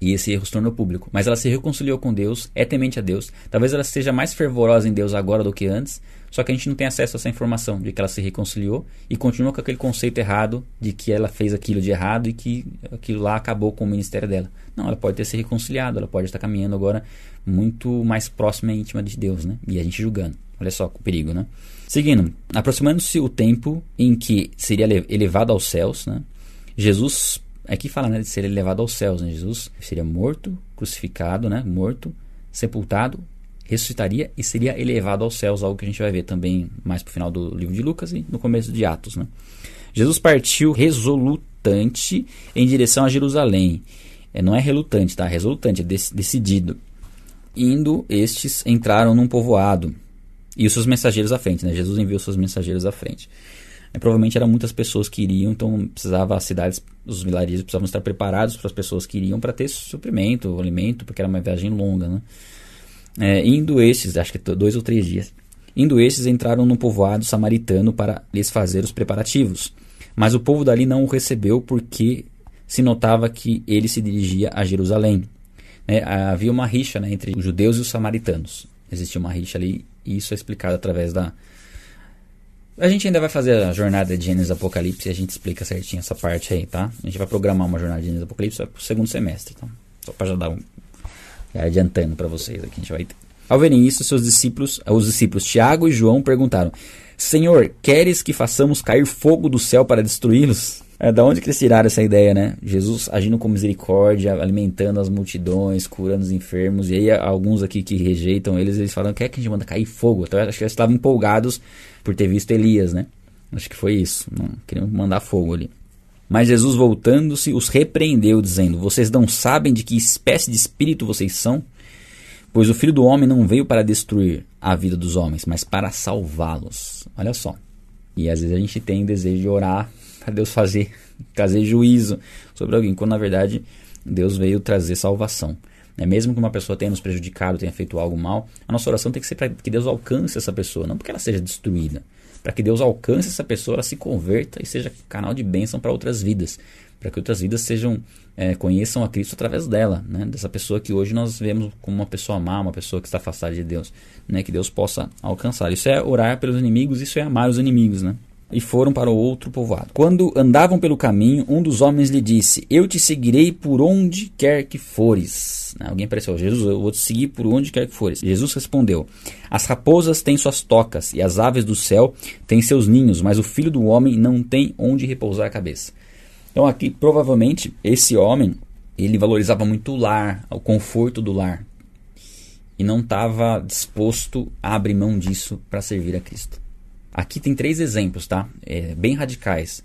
[0.00, 1.08] e esse erro se tornou público.
[1.12, 3.30] Mas ela se reconciliou com Deus, é temente a Deus.
[3.50, 6.68] Talvez ela seja mais fervorosa em Deus agora do que antes, só que a gente
[6.68, 9.78] não tem acesso a essa informação de que ela se reconciliou e continua com aquele
[9.78, 13.84] conceito errado de que ela fez aquilo de errado e que aquilo lá acabou com
[13.84, 14.50] o ministério dela.
[14.76, 17.02] Não, ela pode ter se reconciliado, ela pode estar caminhando agora
[17.44, 19.58] muito mais próxima e íntima de Deus, né?
[19.66, 20.36] E a gente julgando.
[20.60, 21.46] Olha só o perigo, né?
[21.86, 26.22] Seguindo, aproximando-se o tempo em que seria elevado aos céus, né?
[26.76, 29.20] Jesus Aqui fala né, de ser levado aos céus.
[29.20, 29.30] Né?
[29.30, 31.62] Jesus seria morto, crucificado, né?
[31.64, 32.14] morto,
[32.50, 33.22] sepultado,
[33.64, 37.10] ressuscitaria e seria elevado aos céus, algo que a gente vai ver também mais para
[37.10, 39.16] o final do livro de Lucas e no começo de Atos.
[39.16, 39.26] Né?
[39.92, 42.26] Jesus partiu resolutante
[42.56, 43.82] em direção a Jerusalém.
[44.32, 45.26] É, não é relutante, tá?
[45.26, 46.76] Resolutante, é decidido.
[47.56, 49.94] Indo, estes entraram num povoado
[50.56, 51.64] e os seus mensageiros à frente.
[51.64, 51.74] Né?
[51.74, 53.28] Jesus enviou seus mensageiros à frente.
[53.92, 58.00] É, provavelmente eram muitas pessoas que iriam, então precisava as cidades, os vilarejos precisavam estar
[58.00, 62.06] preparados para as pessoas que iriam para ter suprimento, alimento, porque era uma viagem longa,
[62.06, 62.22] né?
[63.18, 65.32] É, indo estes, acho que dois ou três dias,
[65.74, 69.72] indo estes entraram no povoado samaritano para lhes fazer os preparativos.
[70.14, 72.26] Mas o povo dali não o recebeu porque
[72.66, 75.24] se notava que ele se dirigia a Jerusalém.
[75.86, 78.66] É, havia uma rixa né, entre os judeus e os samaritanos.
[78.92, 81.32] Existia uma rixa ali e isso é explicado através da,
[82.78, 86.00] a gente ainda vai fazer a jornada de Gênesis Apocalipse e a gente explica certinho
[86.00, 86.90] essa parte aí, tá?
[87.02, 89.66] A gente vai programar uma jornada de Gênesis Apocalipse para o segundo semestre, tá?
[90.04, 90.58] Só para já dar um.
[91.54, 93.06] Já adiantando para vocês aqui, a gente vai.
[93.48, 96.72] Ao verem isso, seus discípulos, os discípulos Tiago e João perguntaram:
[97.16, 100.82] Senhor, queres que façamos cair fogo do céu para destruí-los?
[101.00, 102.56] É, da onde que eles tiraram essa ideia, né?
[102.60, 106.90] Jesus agindo com misericórdia, alimentando as multidões, curando os enfermos.
[106.90, 109.84] E aí alguns aqui que rejeitam eles, eles falam, quer que a gente manda cair
[109.84, 110.24] fogo?
[110.24, 111.60] Então acho que eles estavam empolgados
[112.02, 113.06] por ter visto Elias, né?
[113.52, 114.26] Acho que foi isso.
[114.30, 115.70] Não, queriam mandar fogo ali.
[116.28, 121.34] Mas Jesus, voltando-se, os repreendeu, dizendo: Vocês não sabem de que espécie de espírito vocês
[121.34, 121.62] são?
[122.52, 125.90] Pois o filho do homem não veio para destruir a vida dos homens, mas para
[125.90, 127.06] salvá-los.
[127.16, 127.54] Olha só.
[128.16, 130.90] E às vezes a gente tem desejo de orar para Deus fazer,
[131.34, 132.18] trazer juízo
[132.54, 133.62] sobre alguém, quando na verdade
[134.04, 135.56] Deus veio trazer salvação.
[135.98, 136.06] Né?
[136.06, 139.20] Mesmo que uma pessoa tenha nos prejudicado, tenha feito algo mal, a nossa oração tem
[139.20, 142.02] que ser para que Deus alcance essa pessoa, não porque ela seja destruída.
[142.40, 145.90] Para que Deus alcance essa pessoa, ela se converta e seja canal de bênção para
[145.90, 146.58] outras vidas.
[147.00, 148.00] Para que outras vidas sejam
[148.36, 150.24] é, conheçam a Cristo através dela, né?
[150.24, 153.52] dessa pessoa que hoje nós vemos como uma pessoa má, uma pessoa que está afastada
[153.52, 153.92] de Deus,
[154.28, 154.44] né?
[154.44, 155.72] que Deus possa alcançar.
[155.72, 158.14] Isso é orar pelos inimigos, isso é amar os inimigos, né?
[158.50, 159.90] E foram para outro povoado.
[159.92, 164.62] Quando andavam pelo caminho, um dos homens lhe disse: Eu te seguirei por onde quer
[164.64, 165.74] que fores.
[165.78, 165.86] Né?
[165.88, 168.20] Alguém apareceu: Jesus, eu vou te seguir por onde quer que fores.
[168.20, 169.06] Jesus respondeu:
[169.50, 172.14] As raposas têm suas tocas e as aves do céu
[172.46, 175.92] têm seus ninhos, mas o filho do homem não tem onde repousar a cabeça.
[176.50, 178.54] Então aqui provavelmente esse homem
[178.96, 181.64] ele valorizava muito o lar, o conforto do lar
[182.78, 186.60] e não estava disposto a abrir mão disso para servir a Cristo.
[187.12, 188.48] Aqui tem três exemplos, tá?
[188.64, 189.82] É, bem radicais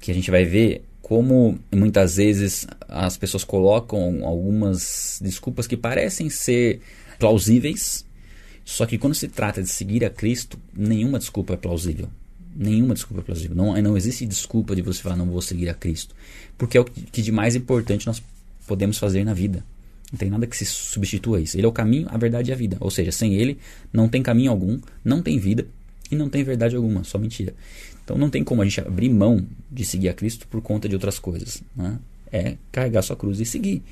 [0.00, 6.30] que a gente vai ver como muitas vezes as pessoas colocam algumas desculpas que parecem
[6.30, 6.80] ser
[7.18, 8.06] plausíveis,
[8.64, 12.08] só que quando se trata de seguir a Cristo, nenhuma desculpa é plausível.
[12.56, 13.54] Nenhuma desculpa é plausível.
[13.54, 16.14] Não, não existe desculpa de você falar não vou seguir a Cristo.
[16.56, 18.22] Porque é o que de mais importante nós
[18.66, 19.62] podemos fazer na vida.
[20.10, 21.58] Não tem nada que se substitua a isso.
[21.58, 22.78] Ele é o caminho, a verdade e a vida.
[22.80, 23.58] Ou seja, sem ele
[23.92, 25.66] não tem caminho algum, não tem vida
[26.10, 27.54] e não tem verdade alguma, só mentira.
[28.04, 30.94] Então não tem como a gente abrir mão de seguir a Cristo por conta de
[30.94, 31.62] outras coisas.
[31.74, 31.98] Né?
[32.30, 33.82] É carregar sua cruz e seguir.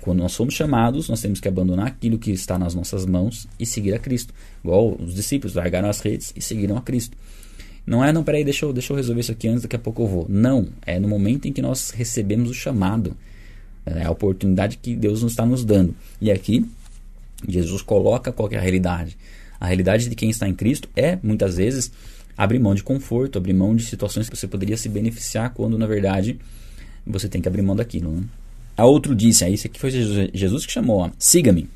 [0.00, 3.64] Quando nós somos chamados, nós temos que abandonar aquilo que está nas nossas mãos e
[3.64, 4.34] seguir a Cristo.
[4.64, 7.16] Igual os discípulos largaram as redes e seguiram a Cristo.
[7.86, 10.02] Não é, não, peraí, deixa eu, deixa eu resolver isso aqui antes, daqui a pouco
[10.02, 10.26] eu vou.
[10.28, 13.16] Não, é no momento em que nós recebemos o chamado.
[13.86, 15.94] É a oportunidade que Deus nos está nos dando.
[16.20, 16.64] E aqui,
[17.46, 19.16] Jesus coloca qual é realidade.
[19.62, 21.92] A realidade de quem está em Cristo é, muitas vezes,
[22.36, 25.86] abrir mão de conforto, abrir mão de situações que você poderia se beneficiar, quando na
[25.86, 26.36] verdade
[27.06, 28.10] você tem que abrir mão daquilo.
[28.10, 28.24] Né?
[28.76, 29.92] A outro disse, aí isso aqui foi
[30.34, 31.68] Jesus que chamou, siga-me.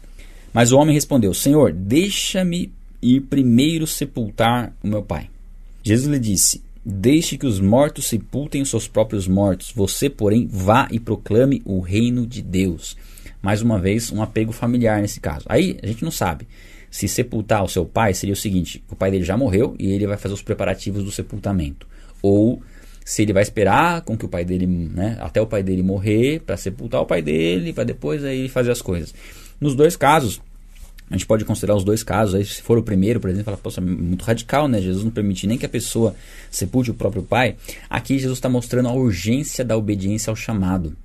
[0.52, 5.30] Mas o homem respondeu, Senhor, deixa-me ir primeiro sepultar o meu pai.
[5.84, 9.70] Jesus lhe disse: Deixe que os mortos sepultem os seus próprios mortos.
[9.72, 12.96] Você, porém, vá e proclame o reino de Deus.
[13.40, 15.46] Mais uma vez, um apego familiar nesse caso.
[15.48, 16.48] Aí a gente não sabe
[16.96, 20.06] se sepultar o seu pai seria o seguinte: o pai dele já morreu e ele
[20.06, 21.86] vai fazer os preparativos do sepultamento.
[22.22, 22.62] Ou
[23.04, 26.40] se ele vai esperar com que o pai dele, né, até o pai dele morrer
[26.40, 29.14] para sepultar o pai dele, para depois aí fazer as coisas.
[29.60, 30.40] Nos dois casos,
[31.10, 32.34] a gente pode considerar os dois casos.
[32.34, 34.80] Aí, se for o primeiro, por exemplo, fala, poxa, muito radical, né?
[34.80, 36.16] Jesus não permite nem que a pessoa
[36.50, 37.56] sepulte o próprio pai.
[37.90, 40.96] Aqui Jesus está mostrando a urgência da obediência ao chamado,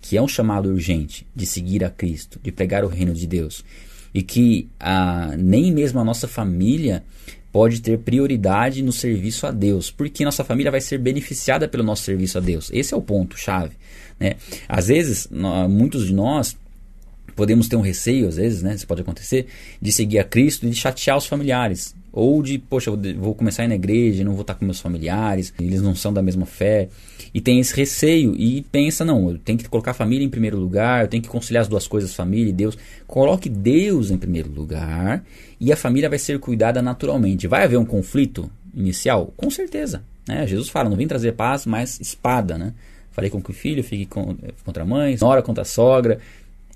[0.00, 3.62] que é um chamado urgente de seguir a Cristo, de pregar o reino de Deus.
[4.16, 7.04] E que a, nem mesmo a nossa família
[7.52, 12.04] pode ter prioridade no serviço a Deus, porque nossa família vai ser beneficiada pelo nosso
[12.04, 12.70] serviço a Deus.
[12.72, 13.76] Esse é o ponto chave.
[14.18, 14.36] Né?
[14.66, 15.28] Às vezes,
[15.68, 16.56] muitos de nós
[17.34, 18.74] podemos ter um receio, às vezes, né?
[18.74, 19.48] Isso pode acontecer,
[19.82, 21.94] de seguir a Cristo e de chatear os familiares.
[22.16, 25.52] Ou de, poxa, vou começar a ir na igreja, não vou estar com meus familiares,
[25.60, 26.88] eles não são da mesma fé.
[27.34, 30.56] E tem esse receio e pensa, não, eu tenho que colocar a família em primeiro
[30.56, 32.78] lugar, eu tenho que conciliar as duas coisas, família e Deus.
[33.06, 35.22] Coloque Deus em primeiro lugar
[35.60, 37.46] e a família vai ser cuidada naturalmente.
[37.46, 39.34] Vai haver um conflito inicial?
[39.36, 40.02] Com certeza.
[40.26, 40.46] Né?
[40.46, 42.72] Jesus fala, não vim trazer paz, mas espada, né?
[43.12, 46.18] Falei com que o filho fique contra a mãe, nora contra a sogra.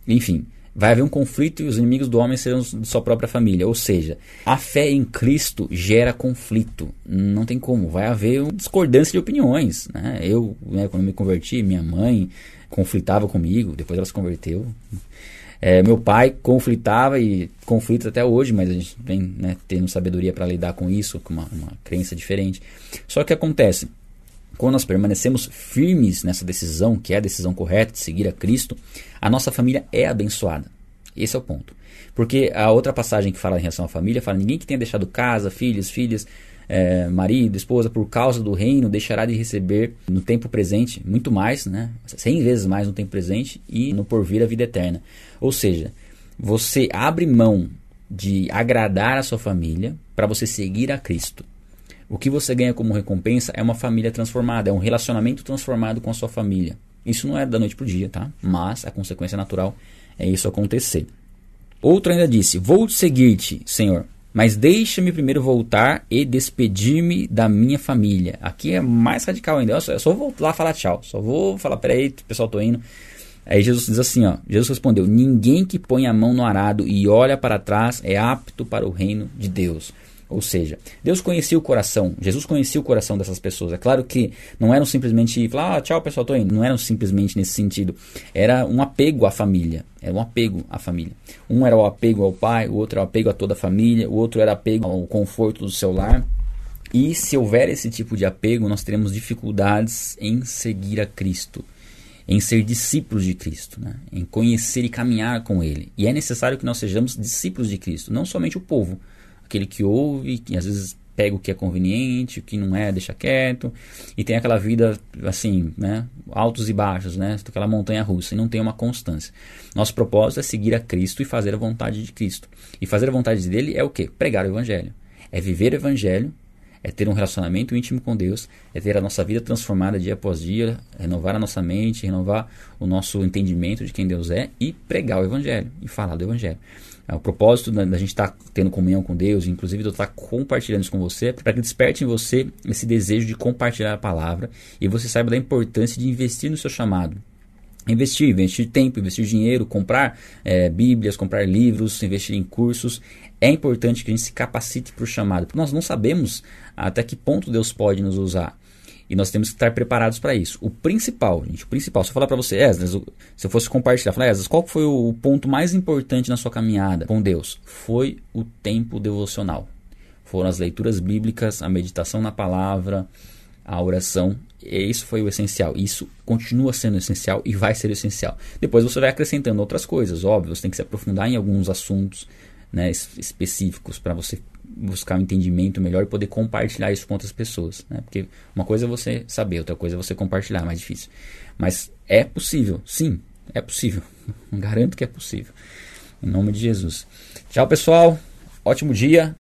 [0.07, 3.66] Enfim, vai haver um conflito e os inimigos do homem serão de sua própria família.
[3.66, 6.88] Ou seja, a fé em Cristo gera conflito.
[7.04, 7.88] Não tem como.
[7.88, 9.88] Vai haver uma discordância de opiniões.
[9.92, 10.20] Né?
[10.22, 12.30] Eu, né, quando me converti, minha mãe
[12.68, 14.66] conflitava comigo, depois ela se converteu.
[15.61, 20.33] É, meu pai conflitava e conflita até hoje, mas a gente vem né, tendo sabedoria
[20.33, 22.62] para lidar com isso, com uma, uma crença diferente.
[23.06, 23.87] Só que acontece,
[24.56, 28.76] quando nós permanecemos firmes nessa decisão, que é a decisão correta de seguir a Cristo,
[29.20, 30.66] a nossa família é abençoada.
[31.16, 31.74] Esse é o ponto.
[32.14, 35.07] Porque a outra passagem que fala em relação à família fala: ninguém que tenha deixado
[35.07, 36.26] casa, filhos, filhas,
[36.68, 41.66] é, marido, esposa, por causa do reino, deixará de receber no tempo presente muito mais,
[41.66, 41.90] né?
[42.07, 45.03] Cem vezes mais no tempo presente e no porvir a vida eterna.
[45.40, 45.92] Ou seja,
[46.38, 47.68] você abre mão
[48.11, 51.45] de agradar a sua família para você seguir a Cristo.
[52.09, 56.11] O que você ganha como recompensa é uma família transformada, é um relacionamento transformado com
[56.11, 56.76] a sua família.
[57.05, 58.30] Isso não é da noite para o dia, tá?
[58.42, 59.74] Mas a consequência natural
[60.18, 61.07] é isso acontecer.
[61.80, 68.38] Outro ainda disse: Vou seguir-te, Senhor, mas deixa-me primeiro voltar e despedir-me da minha família.
[68.40, 69.72] Aqui é mais radical ainda.
[69.72, 71.01] Eu só, eu só vou lá falar tchau.
[71.03, 72.80] Só vou falar, peraí, pessoal, tô indo.
[73.44, 74.36] Aí Jesus diz assim, ó.
[74.48, 78.64] Jesus respondeu: Ninguém que põe a mão no arado e olha para trás é apto
[78.64, 79.92] para o reino de Deus.
[80.31, 83.72] Ou seja, Deus conhecia o coração, Jesus conhecia o coração dessas pessoas.
[83.72, 86.55] É claro que não eram simplesmente falar, ah, tchau pessoal, tô indo.
[86.55, 87.97] Não eram simplesmente nesse sentido.
[88.33, 89.85] Era um apego à família.
[90.01, 91.12] Era um apego à família.
[91.49, 94.09] Um era o apego ao pai, o outro era o apego a toda a família,
[94.09, 96.24] o outro era apego ao conforto do seu lar.
[96.95, 101.64] E se houver esse tipo de apego, nós teremos dificuldades em seguir a Cristo,
[102.26, 103.97] em ser discípulos de Cristo, né?
[104.12, 105.93] em conhecer e caminhar com Ele.
[105.99, 108.99] E é necessário que nós sejamos discípulos de Cristo, não somente o povo,
[109.51, 112.90] aquele que ouve, que às vezes pega o que é conveniente, o que não é,
[112.90, 113.72] deixa quieto,
[114.16, 118.48] e tem aquela vida assim, né, altos e baixos, né, aquela montanha russa, e não
[118.48, 119.34] tem uma constância.
[119.74, 122.48] Nosso propósito é seguir a Cristo e fazer a vontade de Cristo.
[122.80, 124.09] E fazer a vontade dele é o quê?
[124.18, 124.94] Pregar o evangelho.
[125.30, 126.32] É viver o evangelho,
[126.82, 130.40] é ter um relacionamento íntimo com Deus, é ter a nossa vida transformada dia após
[130.40, 132.48] dia, renovar a nossa mente, renovar
[132.78, 136.59] o nosso entendimento de quem Deus é e pregar o evangelho e falar do evangelho.
[137.11, 140.06] É, o propósito da, gente estar tá tendo comunhão com Deus, inclusive de eu estar
[140.06, 143.98] tá compartilhando isso com você, para que desperte em você esse desejo de compartilhar a
[143.98, 144.48] palavra
[144.80, 147.16] e você saiba da importância de investir no seu chamado.
[147.88, 153.02] Investir, investir tempo, investir dinheiro, comprar é, Bíblias, comprar livros, investir em cursos.
[153.40, 156.44] É importante que a gente se capacite para o chamado, porque nós não sabemos
[156.76, 158.56] até que ponto Deus pode nos usar.
[159.11, 160.56] E nós temos que estar preparados para isso.
[160.61, 162.90] O principal, gente, o principal, se eu falar para você, Esdras,
[163.36, 167.06] se eu fosse compartilhar, falar, Esdras, qual foi o ponto mais importante na sua caminhada
[167.06, 167.58] com Deus?
[167.64, 169.68] Foi o tempo devocional.
[170.24, 173.04] Foram as leituras bíblicas, a meditação na palavra,
[173.64, 174.36] a oração.
[174.62, 175.76] Isso foi o essencial.
[175.76, 178.38] Isso continua sendo essencial e vai ser essencial.
[178.61, 182.28] Depois você vai acrescentando outras coisas, óbvio, você tem que se aprofundar em alguns assuntos
[182.72, 184.38] né, específicos para você
[184.81, 187.85] buscar um entendimento melhor e poder compartilhar isso com outras pessoas.
[187.89, 188.01] Né?
[188.01, 191.11] Porque uma coisa é você saber, outra coisa é você compartilhar, mais difícil.
[191.59, 193.20] Mas é possível, sim,
[193.53, 194.03] é possível.
[194.53, 195.53] Garanto que é possível.
[196.22, 197.07] Em nome de Jesus.
[197.51, 198.18] Tchau, pessoal.
[198.64, 199.35] Ótimo dia